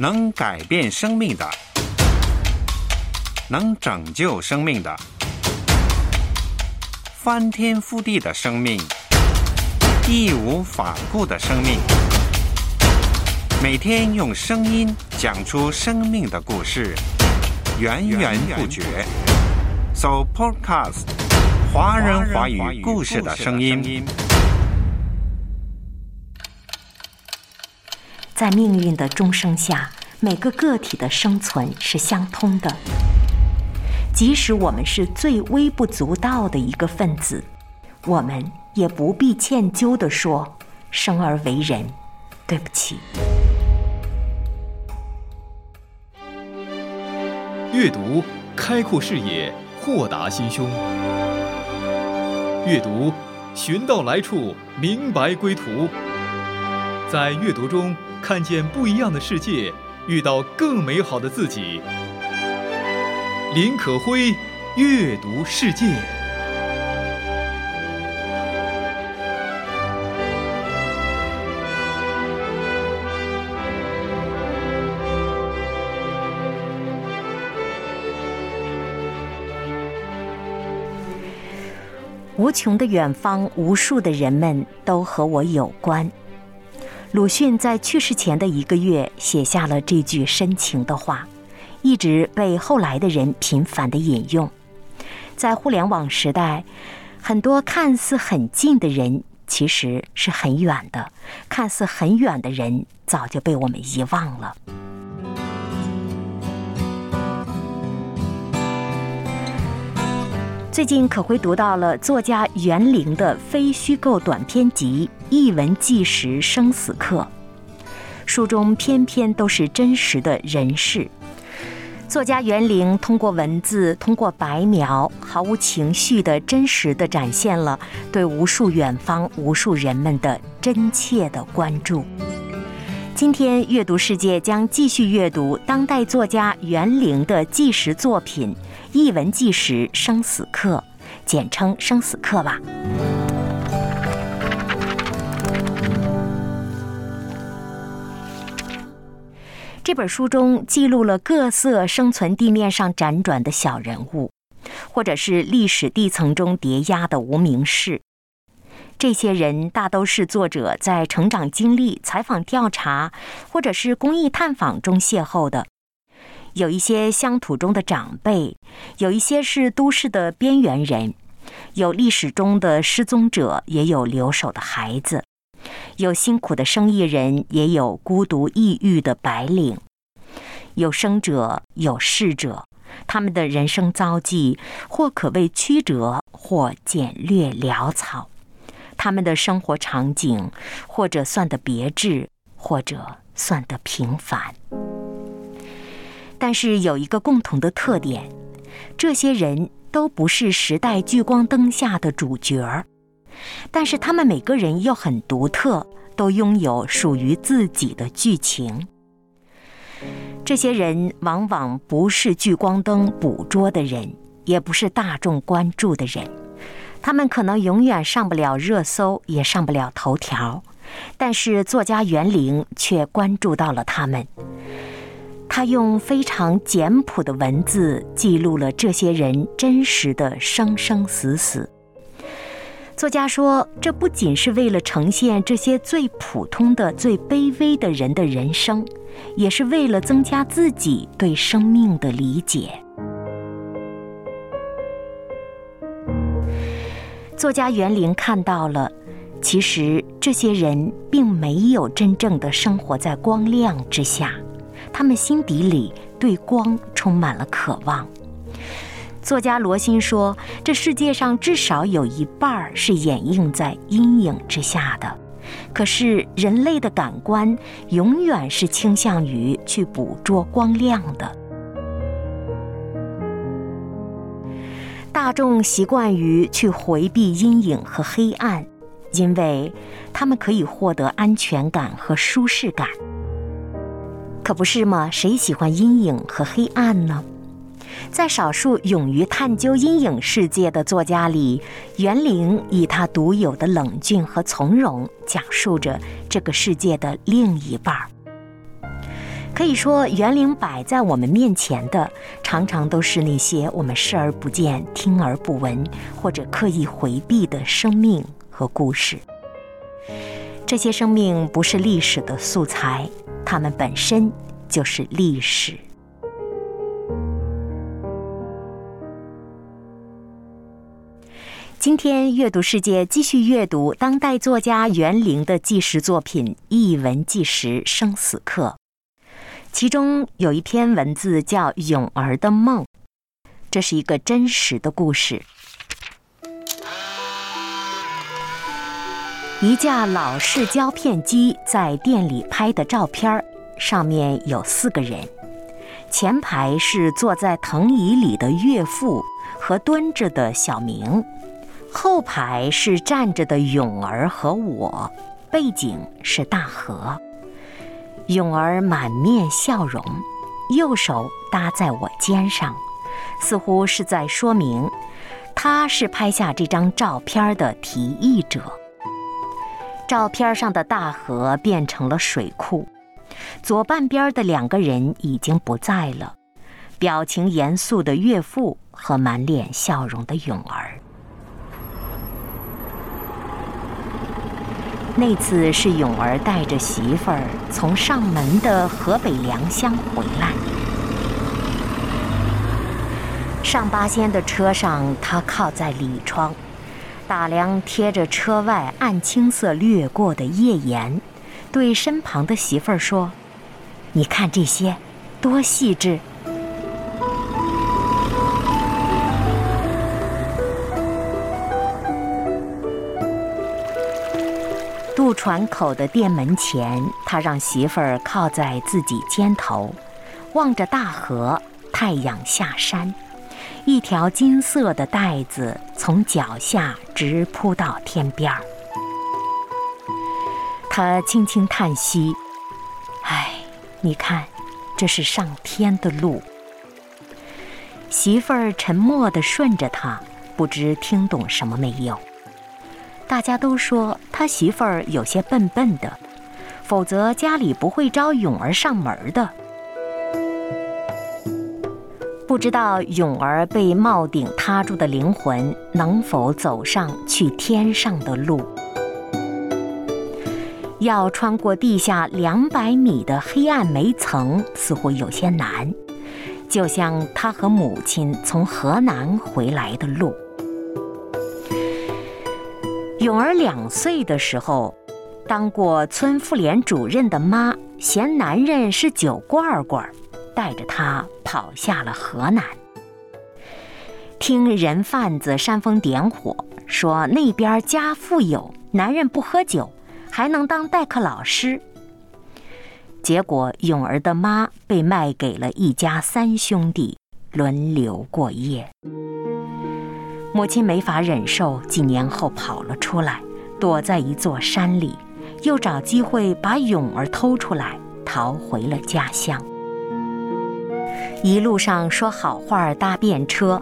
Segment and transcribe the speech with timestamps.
[0.00, 1.44] 能改变生命的，
[3.48, 4.96] 能拯救生命的，
[7.16, 8.80] 翻天覆地的生命，
[10.08, 11.80] 义无反顾的生命。
[13.60, 16.94] 每天用声音讲出生命的故事，
[17.80, 19.04] 源源不绝。
[19.92, 21.08] So Podcast，
[21.74, 24.06] 华人华语故事的声音。
[28.38, 32.72] 在命运的钟声下，每个个体的生存是相通的。
[34.14, 37.42] 即使我们是最微不足道的一个分子，
[38.06, 40.56] 我们也不必歉疚地说
[40.92, 41.84] ：“生而为人，
[42.46, 43.00] 对不起。”
[47.74, 48.22] 阅读
[48.54, 50.68] 开阔视野，豁达心胸；
[52.64, 53.12] 阅读
[53.56, 55.88] 寻到来处，明白归途。
[57.10, 57.96] 在阅读中。
[58.22, 59.72] 看见不一样的世界，
[60.06, 61.80] 遇到更美好的自己。
[63.54, 64.34] 林可辉，
[64.76, 65.86] 阅读世界。
[82.36, 86.08] 无穷的远方，无数的人们都和我有关。
[87.12, 91.26] 鲁迅在去世前的一个月写下了这句深情的话，
[91.80, 94.50] 一直被后来的人频繁的引用。
[95.34, 96.64] 在互联网时代，
[97.22, 101.10] 很多看似很近的人，其实是很远的；
[101.48, 104.54] 看似很远的人，早就被我们遗忘了。
[110.78, 117.26] 最近可会读到了作家袁凌的非虚构短篇集《一文纪实生死课》，
[118.24, 121.10] 书中篇篇都是真实的人事。
[122.06, 127.76] 作家袁凌通过文字，通过白描，毫无情绪的真实的展现了
[128.12, 132.04] 对无数远方、无数人们的真切的关注。
[133.18, 138.54] 今天阅读世界将继续阅读当代作家袁凌的纪实作品。
[138.92, 140.84] 译文纪实生死课，
[141.26, 142.60] 简称生死课吧。
[149.82, 154.30] 这本书中记录了各色生存地面上辗转的小人物，
[154.92, 158.00] 或者是历史地层中叠压的无名氏。
[158.98, 163.12] 这些人大都是作者在成长经历、采访调查，
[163.48, 165.64] 或者是公益探访中邂逅的。
[166.54, 168.56] 有一些乡土中的长辈，
[168.98, 171.14] 有一些是都市的边缘人，
[171.74, 175.22] 有历史中的失踪者，也有留守的孩子，
[175.98, 179.78] 有辛苦的生意人，也有孤独抑郁的白领，
[180.74, 182.64] 有生者，有逝者，
[183.06, 184.58] 他们的人生遭际
[184.88, 188.28] 或可谓曲折，或简略潦草，
[188.98, 190.50] 他们的生活场景
[190.86, 194.54] 或者算得别致，或者算得平凡。
[196.38, 198.28] 但是有一个共同的特点，
[198.96, 202.84] 这些人都不是时代聚光灯下的主角儿，
[203.70, 208.86] 但是他们每个人又很独特，都拥有属于自己的剧情。
[210.44, 214.14] 这些人往往不是聚光灯捕捉的人，
[214.44, 216.24] 也不是大众关注的人，
[217.08, 220.62] 他们可能永远上不了热搜，也上不了头条，
[221.16, 224.28] 但是作家袁凌却关注到了他们。
[225.48, 231.70] 他用非常简朴的文字记录了这些人真实的生生死死。
[232.94, 238.86] 作家说，这不仅是为了呈现这些最普通的、最卑微的人的人生，
[239.34, 242.68] 也是为了增加自己对生命的理解。
[247.38, 248.90] 作家袁凌看到了，
[249.40, 254.32] 其实这些人并没有真正的生活在光亮之下。
[254.92, 258.04] 他们心底里对光充满了渴望。
[259.22, 265.16] 作家罗欣说：“这世界上至少有一半儿是掩映在阴影之下的，
[265.72, 267.56] 可是人类的感官
[267.90, 271.37] 永远是倾向于去捕捉光亮的。
[275.20, 278.64] 大众习惯于去回避阴影和黑暗，
[279.14, 279.72] 因为
[280.12, 282.86] 他们可以获得安全感和舒适感。”
[284.44, 285.10] 可不是吗？
[285.10, 287.24] 谁喜欢阴影和黑暗呢？
[288.12, 291.60] 在少数勇于探究阴影世界的作家里，
[291.96, 298.06] 袁凌以他独有的冷峻和从容，讲述着这个世界的另一半儿。
[299.54, 302.08] 可以说，园林摆在我们面前的，
[302.44, 305.84] 常常都是那些我们视而不见、听而不闻，
[306.14, 309.18] 或者刻意回避的生命和故事。
[310.64, 313.08] 这些生命不是历史的素材，
[313.44, 314.30] 它们本身
[314.68, 315.76] 就是历史。
[321.78, 328.76] 今天阅读世界继续阅读当代作家袁凌的纪实作品《译文纪实生死课》。
[329.78, 332.82] 其中有一篇文字叫《咏儿的梦》，
[333.70, 335.40] 这是一个真实的故事。
[339.60, 343.44] 一架老式胶片机在店里拍的照片，
[343.78, 345.20] 上面有四个人，
[346.10, 349.24] 前排是坐在藤椅里的岳父
[349.60, 351.24] 和蹲着的小明，
[351.92, 355.08] 后排是站着的咏儿和我，
[355.52, 357.16] 背景是大河。
[358.28, 360.04] 勇儿满面笑容，
[360.76, 362.76] 右手搭在我肩上，
[363.40, 364.86] 似乎是在说明，
[365.54, 368.70] 他是拍下这张照片的提议者。
[370.06, 372.86] 照片上的大河变成了水库，
[373.62, 376.34] 左半边的两个人已经不在了，
[376.98, 381.00] 表情严肃的岳父和满脸笑容的勇儿。
[385.20, 387.42] 那次是勇儿带着媳妇儿
[387.72, 390.52] 从上门的河北良乡回来，
[393.64, 396.54] 上八仙的车上，他靠在里窗，
[397.26, 401.20] 打量贴着车外暗青色掠过的页岩，
[401.72, 403.32] 对身旁的媳妇儿说
[404.14, 404.94] ：“你看这些，
[405.40, 406.20] 多细致。”
[415.48, 419.94] 船口的店门前，他让媳妇儿靠在自己肩头，
[420.52, 421.58] 望着大河。
[421.90, 423.14] 太阳下山，
[423.86, 428.60] 一条金色的带子从脚下直铺到天边儿。
[430.90, 432.34] 他轻轻叹息
[433.24, 433.54] ：“唉，
[434.02, 434.44] 你看，
[434.98, 436.42] 这是上天的路。”
[438.10, 440.20] 媳妇儿沉默地顺着他，
[440.58, 442.20] 不知听懂什么没有。
[443.28, 446.10] 大家都说他媳妇儿有些笨笨的，
[446.82, 449.48] 否则家里不会招勇儿上门的。
[452.46, 458.60] 不知道勇儿被帽顶塌住的灵魂能否走上去天上的路？
[461.00, 465.92] 要穿过地下两百米的黑暗煤层，似乎有些难，
[466.66, 470.34] 就像他和母亲从河南回来的路。
[473.20, 474.94] 勇儿两岁的时候，
[475.48, 480.08] 当过村妇联主任的妈嫌男人是酒罐罐，
[480.54, 482.62] 带着他跑下了河南。
[484.38, 486.56] 听人贩子煽风点火，
[486.86, 489.90] 说那边家富有，男人不喝酒，
[490.30, 491.80] 还能当代课老师。
[493.20, 497.18] 结果勇儿的妈被卖给了一家三兄弟，
[497.50, 498.88] 轮流过夜。
[500.58, 503.40] 母亲没法忍受，几年后跑了出来，
[503.78, 505.14] 躲在一座山里，
[505.62, 509.64] 又找机会把勇儿偷出来，逃回了家乡。
[511.44, 513.80] 一路上说好话，搭便车，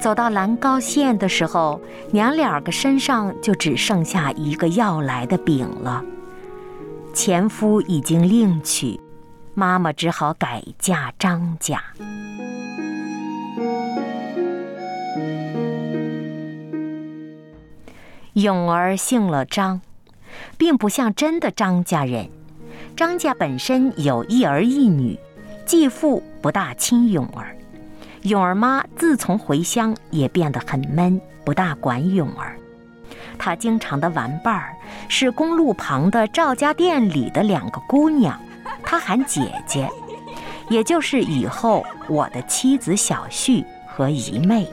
[0.00, 1.80] 走到兰高县的时候，
[2.12, 6.04] 娘俩个身上就只剩下一个要来的饼了。
[7.12, 9.00] 前夫已经另娶，
[9.54, 11.82] 妈妈只好改嫁张家。
[18.34, 19.80] 永儿姓了张，
[20.56, 22.30] 并不像真的张家人。
[22.96, 25.18] 张家本身有一儿一女，
[25.66, 27.54] 继父不大亲永儿。
[28.22, 32.56] 永儿妈自从回乡也变得很闷，不大管永儿。
[33.38, 34.74] 她经常的玩伴儿
[35.08, 38.40] 是公路旁的赵家店里的两个姑娘，
[38.82, 39.86] 她喊姐姐，
[40.70, 44.66] 也就是以后我的妻子小旭和姨妹。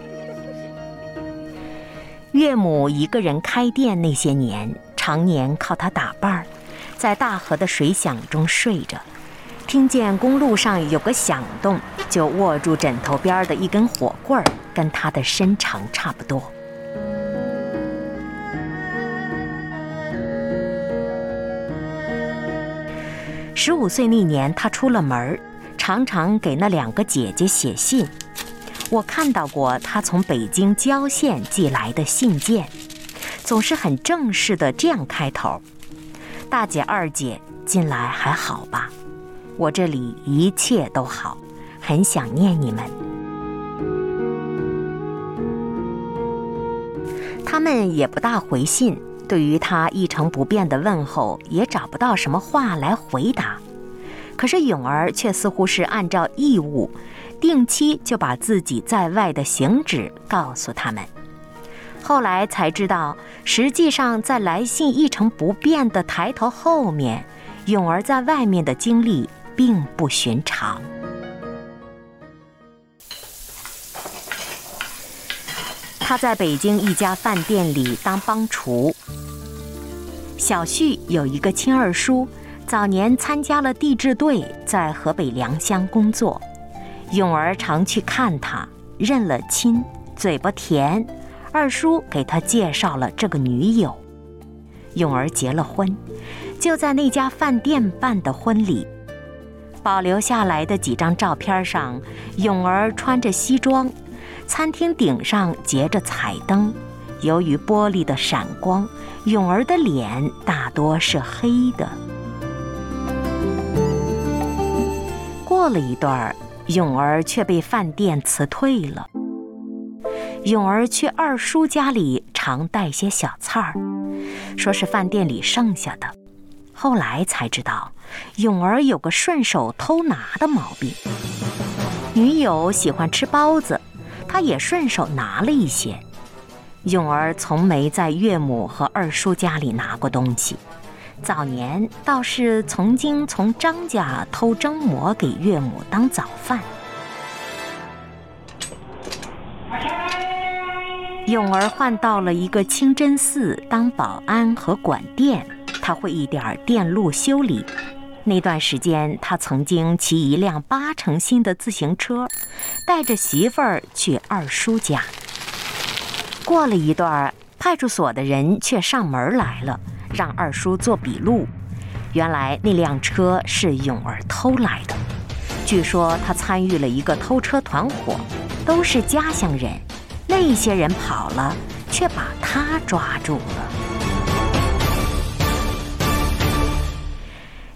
[2.31, 6.45] 岳母一个人开店那些年，常年靠他打伴儿，
[6.95, 8.99] 在大河的水响中睡着，
[9.65, 14.45] 听见公路上有个响动，就握住枕头边的一根火棍儿，
[14.75, 16.51] 跟他的身长差不多。
[23.55, 25.39] 十五岁那年，他出了门
[25.79, 28.07] 常常给那两个姐姐写信。
[28.91, 32.67] 我看到过他从北京郊县寄来的信件，
[33.43, 35.61] 总是很正式的这样开头
[36.49, 38.89] ：“大姐、二姐近来还好吧？
[39.57, 41.37] 我这里一切都好，
[41.79, 42.83] 很想念你们。”
[47.45, 53.57] 他们也不大回信，对于他一成不变的问候，也找不到什么话来回答。
[54.35, 56.89] 可是永儿却似乎是按照义务，
[57.39, 61.03] 定期就把自己在外的行止告诉他们。
[62.01, 67.25] 后来才知道，实际上在来信一成不变的抬头后面，
[67.65, 70.81] 勇儿在外面的经历并不寻常。
[75.99, 78.95] 他在北京一家饭店里当帮厨。
[80.37, 82.27] 小旭有一个亲二叔，
[82.65, 86.41] 早年参加了地质队，在河北良乡工作。
[87.11, 89.83] 永儿常去看他，认了亲，
[90.15, 91.05] 嘴巴甜。
[91.51, 93.97] 二叔给他介绍了这个女友，
[94.93, 95.97] 永儿结了婚，
[96.59, 98.85] 就在那家饭店办的婚礼。
[99.81, 101.99] 保留下来的几张照片上，
[102.37, 103.89] 永儿穿着西装。
[104.45, 106.71] 餐厅顶上结着彩灯，
[107.21, 108.87] 由于玻璃的闪光，
[109.25, 111.89] 永儿的脸大多是黑的。
[115.45, 116.35] 过了一段儿，
[116.69, 119.07] 勇儿却被饭店辞退了。
[120.43, 123.73] 勇儿去二叔家里常带些小菜儿，
[124.55, 126.07] 说是饭店里剩下的。
[126.71, 127.91] 后来才知道，
[128.35, 130.91] 勇儿有个顺手偷拿的毛病。
[132.13, 133.79] 女友喜欢吃包子。
[134.31, 135.99] 他也顺手拿了一些。
[136.83, 140.55] 勇儿从没在岳母和二叔家里拿过东西，
[141.21, 146.59] 早年倒是曾经从张家偷蒸馍给岳母当早饭。
[151.27, 155.45] 勇儿换到了一个清真寺当保安和管店，
[155.81, 157.63] 他会一点电路修理。
[158.23, 162.27] 那段时间，他曾经骑一辆八成新的自行车，
[162.87, 165.03] 带着媳妇儿去二叔家。
[166.43, 169.79] 过了一段，派出所的人却上门来了，
[170.13, 171.47] 让二叔做笔录。
[172.13, 174.95] 原来那辆车是勇儿偷来的，
[175.65, 178.19] 据说他参与了一个偷车团伙，
[178.65, 179.71] 都是家乡人。
[180.27, 181.55] 那些人跑了，
[181.91, 183.69] 却把他抓住了。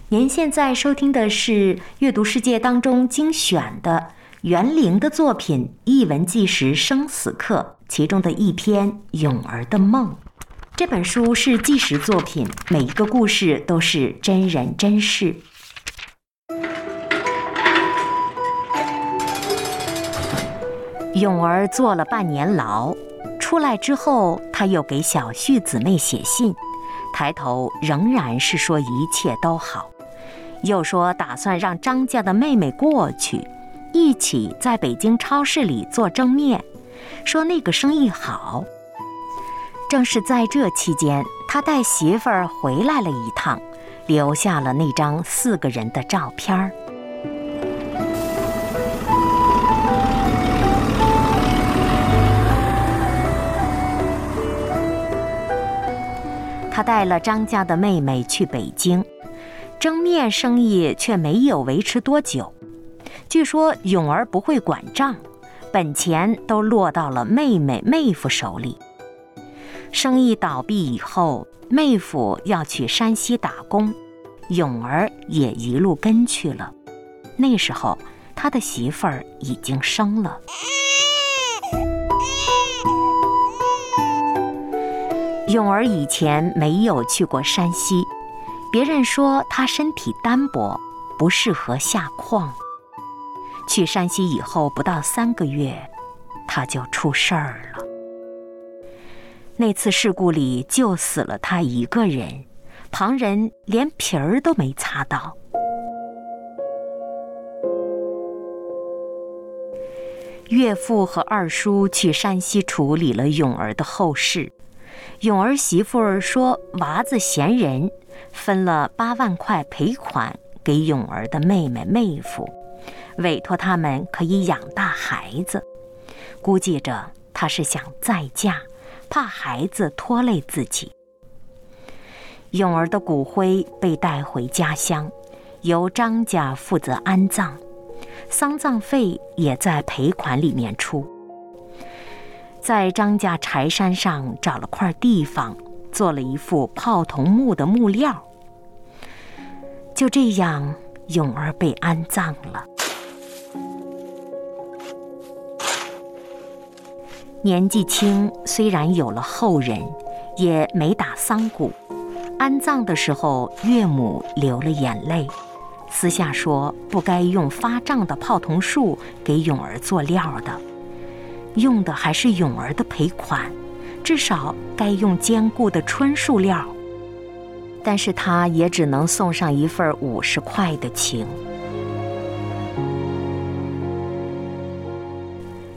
[0.10, 4.10] 您现在收听的是《阅读世界》当中精选的
[4.42, 10.12] 袁凌的作品《一文纪实生死课》其中的一篇《勇儿的梦》。
[10.76, 15.36] 这本书是纪实作品，每一个故事都是真人真事。
[21.14, 22.92] 勇儿坐了半年牢，
[23.40, 26.52] 出来之后，他又给小旭姊妹写信，
[27.14, 29.92] 抬头仍然是说一切都好。
[30.64, 33.48] 又说打算让张家的妹妹过去，
[33.94, 36.64] 一起在北京超市里做蒸面，
[37.24, 38.66] 说那个生意好。
[39.94, 43.62] 正是在这期间，他带媳妇儿回来了一趟，
[44.08, 46.72] 留下了那张四个人的照片儿。
[56.72, 59.06] 他带了张家的妹妹去北京。
[59.80, 62.52] 蒸面生意却没有维持多久，
[63.30, 65.16] 据说永儿不会管账，
[65.72, 68.76] 本钱都落到了妹妹妹夫手里。
[69.94, 73.94] 生意倒闭以后，妹夫要去山西打工，
[74.50, 76.74] 勇儿也一路跟去了。
[77.38, 77.98] 那时候
[78.36, 80.40] 他的媳妇儿已经生了。
[85.48, 88.04] 勇儿以前没有去过山西。
[88.72, 90.76] 别人说他身体单薄，
[91.20, 92.52] 不适合下矿。
[93.70, 95.80] 去山西以后不到三个月，
[96.48, 97.73] 他就出事儿了。
[99.66, 102.44] 那次事故里就死了他一个人，
[102.92, 105.38] 旁人连皮儿都没擦到。
[110.50, 114.52] 岳父和二叔去山西处理了永儿的后事。
[115.22, 117.90] 永儿媳妇儿说娃子嫌人。
[118.34, 122.46] 分了八万块赔款给永儿的妹妹妹夫，
[123.20, 125.64] 委托他们可以养大孩子。
[126.42, 128.62] 估计着他是想再嫁，
[129.14, 130.92] 怕孩子拖累自己。
[132.50, 135.08] 永儿的骨灰被带回家乡，
[135.62, 137.52] 由张家负责安葬，
[138.28, 141.08] 丧葬费也在赔款里面出。
[142.60, 145.56] 在张家柴山上找了块地方。
[145.92, 148.20] 做了一副泡桐木的木料，
[149.94, 150.74] 就这样，
[151.10, 152.66] 永儿被安葬了。
[157.46, 159.78] 年纪轻，虽然有了后人，
[160.38, 161.70] 也没打丧鼓。
[162.40, 165.28] 安葬的时候，岳母流了眼泪，
[165.90, 170.58] 私下说不该用发胀的泡桐树给永儿做料的，
[171.56, 173.52] 用的还是永儿的赔款，
[174.06, 176.66] 至少该用坚固的椿树料。
[177.84, 181.28] 但是他也只能送上一份五十块的情。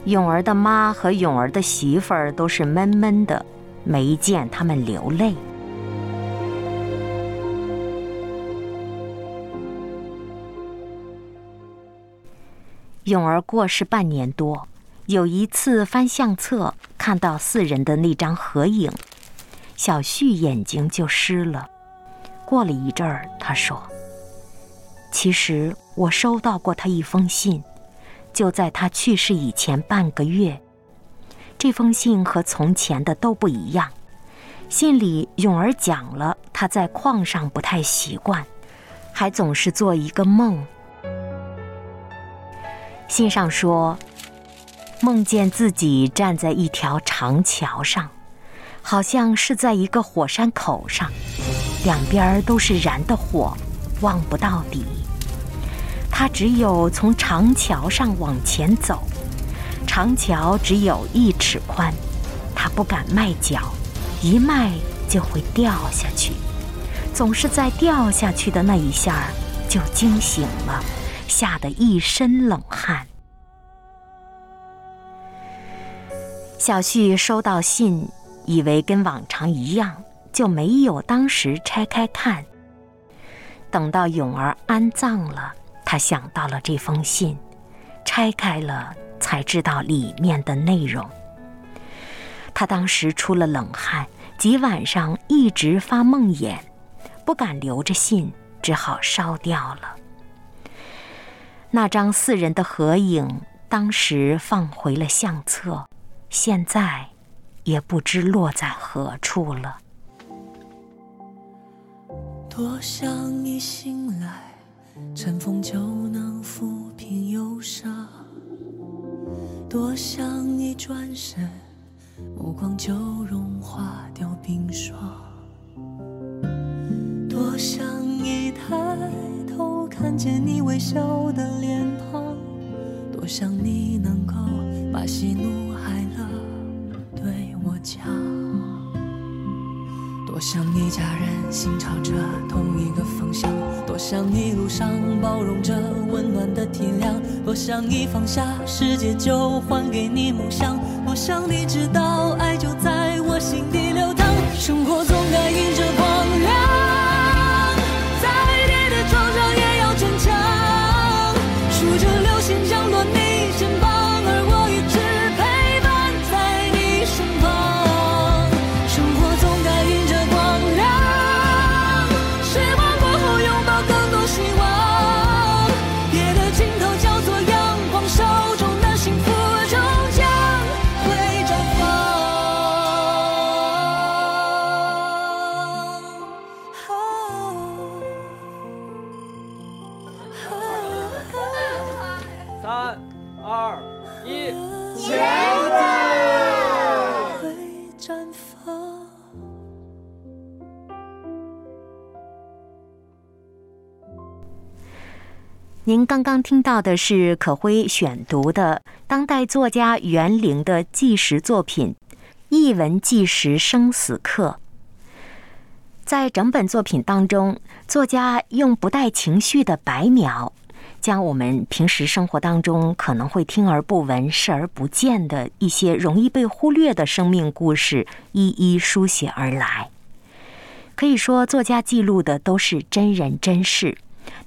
[0.07, 3.45] 永儿的妈和永儿的媳妇儿都是闷闷的，
[3.83, 5.35] 没见他们流泪。
[13.03, 14.65] 永儿过世半年多，
[15.07, 18.89] 有一次翻相册，看到四人的那张合影，
[19.75, 21.67] 小旭眼睛就湿了。
[22.45, 23.83] 过了一阵儿，他说
[25.11, 27.61] ：“其实我收到过他一封信，
[28.37, 30.61] 就在他去世以前半个月。
[31.57, 33.89] 这封信和从前的都不一样。
[34.69, 38.45] 信里永儿讲了他在矿上不太习惯，
[39.11, 40.63] 还总是做一个梦。”
[43.09, 43.97] 信上说，
[45.01, 48.07] 梦见自己站在一条长桥上，
[48.83, 51.09] 好像是在一个火山口上，
[51.83, 53.57] 两边都是燃的火，
[54.01, 54.85] 望不到底。
[56.19, 59.03] 他只有从长桥上往前走，
[59.85, 61.93] 长桥只有一尺宽，
[62.55, 63.71] 他不敢迈脚，
[64.23, 64.71] 一迈
[65.07, 66.33] 就会掉下去，
[67.13, 69.27] 总是在掉下去的那一下
[69.69, 70.83] 就惊醒了。
[71.27, 73.05] 吓得一身冷汗。
[76.57, 78.09] 小旭收到信，
[78.47, 79.95] 以为跟往常一样，
[80.33, 82.43] 就没有当时拆开看。
[83.69, 85.53] 等到永儿安葬了，
[85.89, 87.37] 他想到了这封信，
[88.03, 91.09] 拆开了，才知道里面的内容。
[92.53, 94.05] 他当时出了冷汗，
[94.37, 96.57] 几晚上一直发梦魇，
[97.25, 99.95] 不敢留着信，只好烧掉了。
[101.71, 105.85] 那张四人的合影，当时放回了相册，
[106.29, 107.07] 现在
[107.63, 109.77] 也不知落在何处了。
[112.49, 113.07] 多想
[113.41, 114.46] 你醒来，
[115.15, 115.79] 晨风就
[116.09, 118.07] 能抚平忧伤；
[119.69, 121.49] 多想一转身，
[122.37, 122.93] 目光就
[123.29, 124.95] 融化掉冰霜；
[127.29, 128.97] 多想一抬
[129.47, 129.87] 头。
[129.87, 132.37] 看见你微笑的脸庞，
[133.11, 134.35] 多想你能够
[134.93, 135.66] 把喜怒
[140.37, 142.13] 多想一家人心朝着
[142.47, 143.51] 同一个方向，
[143.87, 144.87] 多想一路上
[145.19, 145.73] 包容着
[146.11, 153.86] 温暖的体谅，多想一放下世界就还给你梦想，多想你知道爱就在我心底。
[205.83, 211.95] 您刚刚听到的是可辉选读的当代作家袁凌的纪实作品
[212.49, 214.59] 《译文纪实生死课》。
[216.03, 220.51] 在整本作品当中，作家用不带情绪的白描，
[221.07, 229.89] 将我们平时生活当中可能会听而不闻、视而不见的一些容易被忽略的生命故事，一一书写而来。
[230.95, 233.97] 可以说，作家记录的都是真人真事。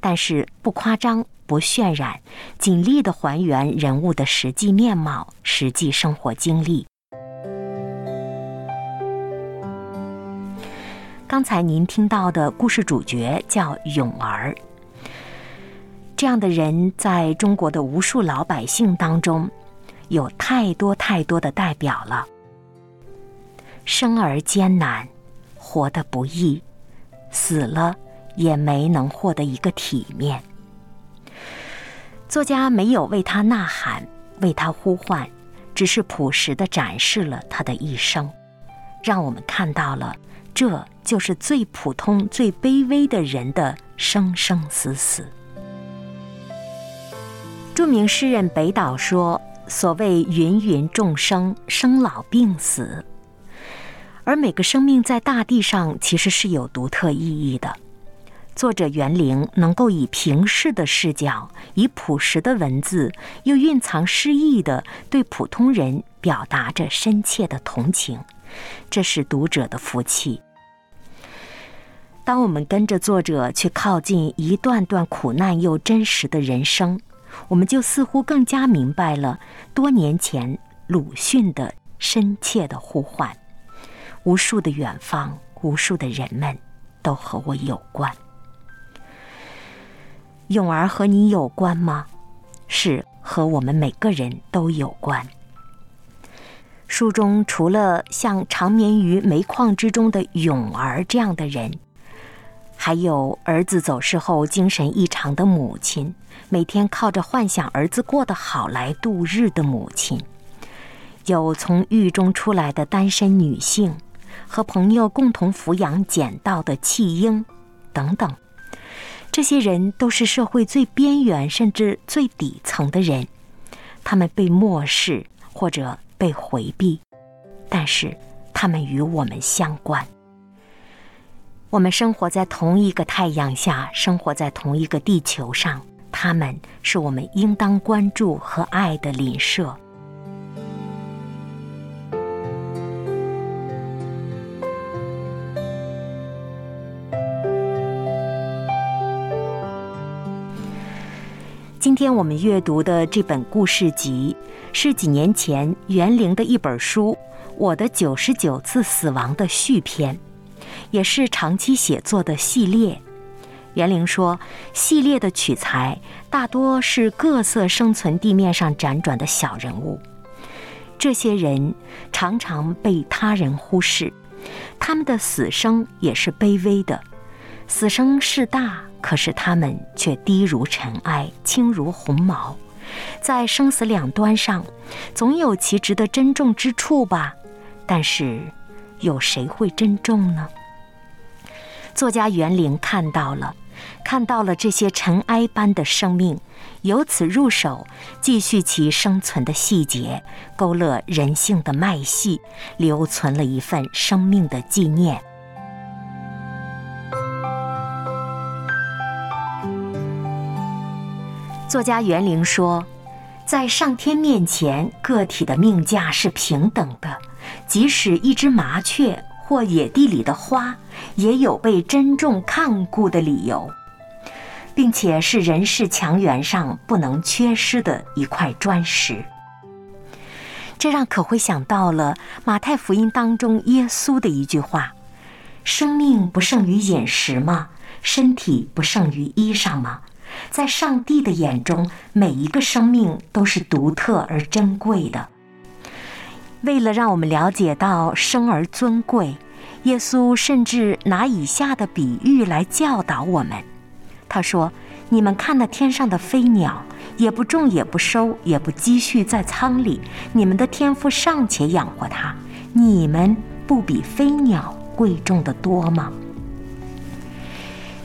[0.00, 2.20] 但是不夸张、不渲染，
[2.58, 6.86] 尽力的还原人物的实际面貌、实际生活经历。
[11.26, 14.54] 刚才您听到的故事主角叫永儿，
[16.20, 19.50] 这样的人在中国的无数老百姓当中，
[20.08, 22.26] 有太多太多的代表了。
[23.86, 25.08] 生而艰难，
[25.54, 26.62] 活得不易，
[27.30, 27.96] 死了。
[28.36, 30.42] 也没能获得一个体面。
[32.28, 34.06] 作家没有为他呐喊，
[34.42, 35.26] 为他呼唤，
[35.74, 38.30] 只是朴实的展示了他的一生，
[39.02, 40.14] 让我们看到了
[40.52, 45.26] 这就是最普通、最卑微的人的生生死死。
[47.80, 53.06] 著名诗人北岛说：“所谓芸芸众生，生老病死，
[54.22, 57.74] 而每个生命在大地上其实是有独特意义的。”
[58.54, 63.10] 作者袁凌能够以平视的视角，以朴实的文字，
[63.44, 68.20] 又蕴藏诗意的对普通人表达着深切的同情，
[68.90, 70.42] 这是读者的福气。
[72.26, 77.00] 当我们跟着作者去靠近一段段苦难又真实的人生，
[77.48, 79.38] 我们就似乎更加明白了
[79.74, 83.30] 多年前鲁迅的深切的呼唤。
[84.24, 86.56] 无数的远方，无数的人们，
[87.02, 88.12] 都和我有关。
[90.48, 92.06] 勇儿和你有关吗？
[92.68, 95.26] 是和我们每个人都有关。
[96.86, 101.72] 书中除了像长眠于煤矿之中的勇儿这样的人，
[102.82, 106.14] 还有儿子走失后精神异常的母亲，
[106.48, 110.18] 每天靠着幻想儿子过得好来度日的母亲，
[111.26, 113.94] 有从狱中出来的单身女性，
[114.48, 117.44] 和朋友共同抚养捡到的弃婴，
[117.92, 118.34] 等等。
[119.30, 123.28] 这些人都是社会最边缘甚至最底层的人，
[124.02, 126.98] 他们被漠视或者被回避，
[127.68, 128.16] 但是
[128.54, 130.02] 他们与我们相关。
[131.70, 135.80] 我们生活在同一个太阳下，生活在同一个地球上，
[136.10, 139.72] 他们是我们应当关注和爱的邻舍。
[151.78, 154.36] 今天我们阅读的这本故事集，
[154.72, 157.12] 是几年前袁凌的一本书
[157.56, 160.18] 《我的九十九次死亡》的续篇，
[160.90, 163.00] 也是长期写作的系列。
[163.74, 164.38] 袁凌说，
[164.72, 170.00] 系列的取材大多是各色生存地面上辗转的小人物，
[170.98, 171.74] 这些人
[172.12, 174.12] 常常被他人忽视，
[174.78, 177.00] 他们的死生也是卑微的，
[177.68, 178.80] 死生势大。
[179.02, 182.54] 可是他们却低如尘埃，轻如鸿毛，
[183.22, 184.62] 在生死两端上，
[185.14, 187.34] 总有其值得珍重之处吧？
[187.86, 188.42] 但是，
[188.98, 190.46] 有谁会珍重呢？
[191.94, 193.54] 作家袁凌看到了，
[194.04, 196.38] 看到了这些尘埃般的生命，
[196.82, 197.86] 由此入手，
[198.20, 200.22] 继续其生存的细节，
[200.56, 202.40] 勾勒人性的脉系，
[202.78, 205.20] 留存了一份生命的纪念。
[211.68, 212.84] 作家袁凌说
[213.46, 217.16] ：“在上天面前，个体的命价是平等的。
[217.66, 220.76] 即使一只麻雀或野地里的花，
[221.16, 223.70] 也有被珍重看顾的理由，
[224.74, 229.24] 并且是人世墙垣上不能缺失的一块砖石。
[230.78, 234.94] 这让可会想到了马太福音当中耶稣的一句话
[235.62, 237.68] ：‘生命不胜于饮食吗？
[238.02, 240.00] 身体不胜于衣裳吗？’”
[240.48, 245.28] 在上帝的眼中，每一个生命都是独特而珍贵的。
[246.62, 249.36] 为了让我们了解到生而尊贵，
[249.84, 253.52] 耶稣甚至拿以下的比喻来教导我们。
[254.28, 254.72] 他说
[255.10, 256.82] ：“你们看那天上的飞鸟，
[257.16, 260.00] 也不种，也不收，也不积蓄在仓里，
[260.32, 262.34] 你们的天赋尚且养活它，
[262.72, 266.12] 你们不比飞鸟贵重的多吗？”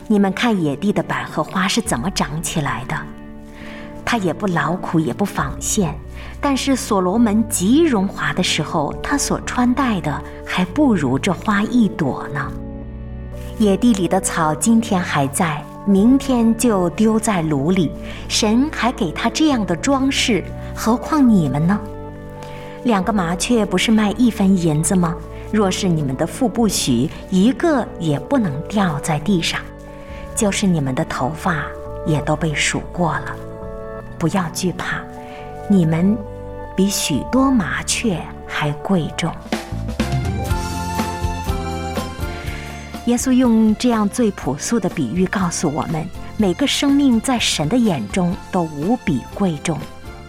[0.08, 2.96] 你们看野地的百合花是怎么长起来的？
[4.06, 5.96] 它也不劳苦，也不纺线，
[6.48, 12.52] 但是所罗门极荣华的时候，他所穿戴的还不如这花一朵呢。
[13.58, 17.92] 野地里的草今天还在，明天就丢在炉里。
[18.28, 20.44] 神还给他这样的装饰，
[20.76, 21.80] 何况你们呢？
[22.84, 25.16] 两个麻雀不是卖一分银子吗？
[25.52, 29.60] 若是你们的父不许，一个也不能掉在地上。
[30.36, 31.64] 就是你们的头发
[32.06, 33.36] 也都被数过了，
[34.20, 35.02] 不要惧怕，
[35.68, 36.16] 你们
[36.76, 39.34] 比许多麻雀还贵重。
[43.06, 49.80] 耶稣用这样最朴素的比喻告诉我们：每个生命在神的眼中都无比贵重，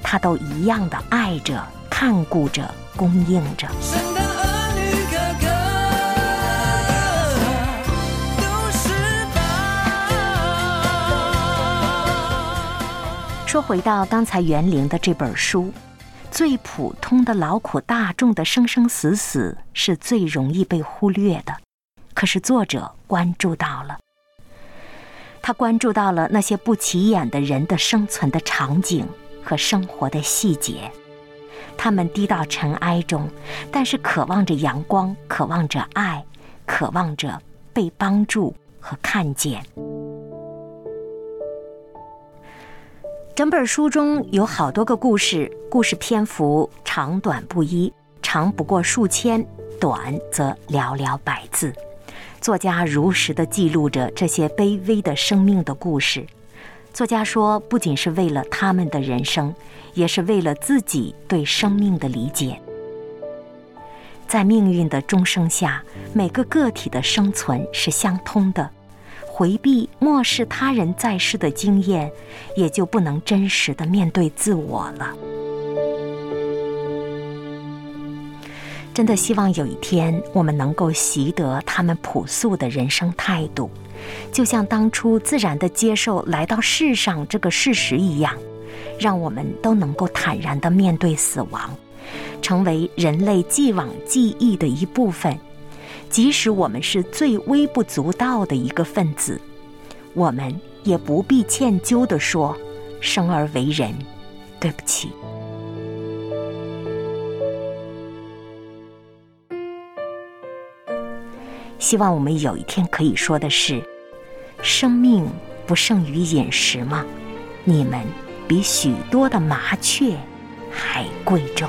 [0.03, 3.67] 他都一样的爱着、看顾着、供应着。
[13.47, 15.73] 说回到刚才园林的这本书，
[16.37, 21.57] 最普通的劳苦大众的生生死死是最容易被忽略的，
[22.13, 23.99] 可是作者关注到了，
[25.41, 29.09] 他关注到了那些不起眼的人的生存的场景
[29.43, 30.93] 和生活的细节，
[31.75, 33.31] 他们低到尘埃中，
[33.73, 36.23] 但是渴望着阳光，渴望着爱，
[36.67, 37.41] 渴望着
[37.73, 39.65] 被帮助和看见。
[43.37, 49.47] 整本书中有好多个故事，故事篇幅长短不一，长不过数千，
[49.79, 51.71] 短则寥寥百字。
[52.41, 56.27] 作家如实的记录着这些卑微的生命的故事。
[56.95, 59.55] 作家说，不仅是为了他们的人生，
[59.93, 62.59] 也是为了自己对生命的理解。
[64.27, 68.71] 在命运的钟声下，每个个体的生存是相通的。
[69.37, 72.11] 回避、漠视他人在世的经验，
[72.57, 75.13] 也就不能真实的面对自我了。
[78.95, 83.71] 真的希望有一天，我们能够习得他们朴素的人生态度，
[84.33, 88.33] 就像当初自然的接受来到世上这个事实一样，
[88.99, 91.77] 让我们都能够坦然的面对死亡，
[92.41, 95.39] 成为人类既往记忆的一部分。
[96.17, 99.39] 即使我们是最微不足道的一个分子，
[100.15, 102.57] 我们也不必歉疚地说
[103.03, 103.93] ：“生而为人，
[104.59, 105.11] 对不起。”
[111.79, 113.83] 希望我们有一天可以说的是
[114.65, 115.29] ：“生命
[115.67, 117.05] 不胜于饮食吗？
[117.63, 118.01] 你们
[118.49, 120.17] 比许多的麻雀
[120.71, 121.69] 还贵重。”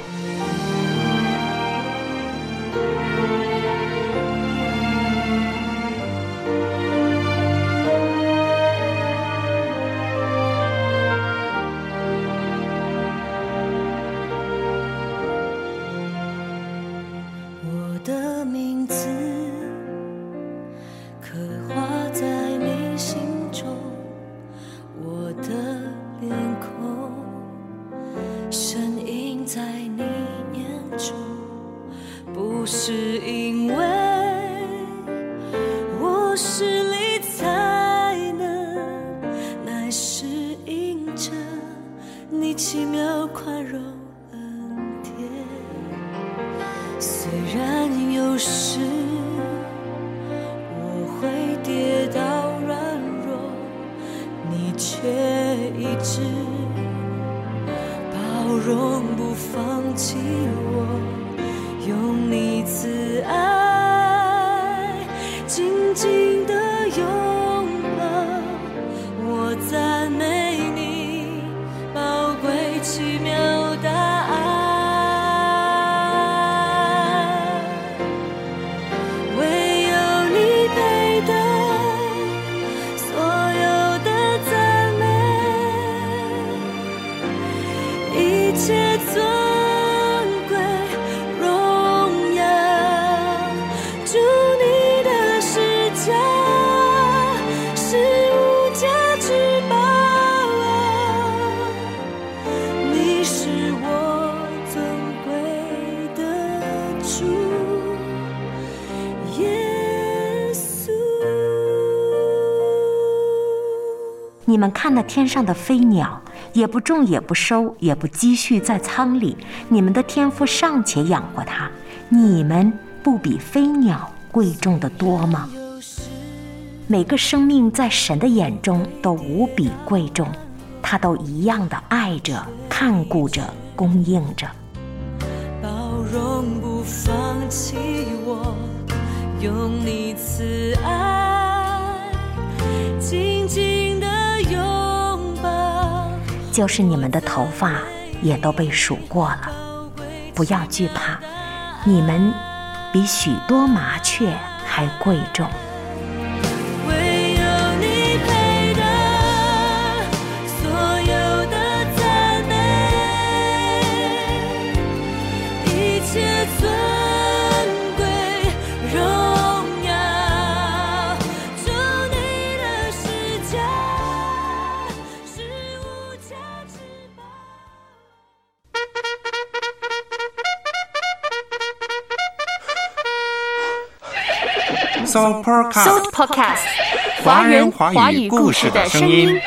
[114.57, 116.19] 你们看那天上的飞鸟，
[116.51, 119.37] 也不种也不收，也不积蓄在仓里，
[119.69, 121.69] 你们的天赋尚且养活它，
[122.09, 125.47] 你们不比飞鸟贵重的多吗？
[126.87, 130.27] 每个生命在神的眼中都无比贵重，
[130.81, 133.43] 他都一样的爱着、看顾着、
[133.75, 134.47] 供应着。
[135.61, 135.69] 包
[136.11, 137.15] 容不放
[137.47, 137.75] 弃
[138.25, 138.57] 我，
[139.39, 141.06] 用你慈爱
[146.57, 147.73] 就是你们的头发
[148.19, 149.51] 也都被数过了，
[150.33, 151.19] 不要惧怕，
[151.83, 152.33] 你们
[152.91, 155.47] 比许多麻雀还贵重。
[186.17, 186.63] Podcast，
[187.23, 189.39] 华人华语故事的声音。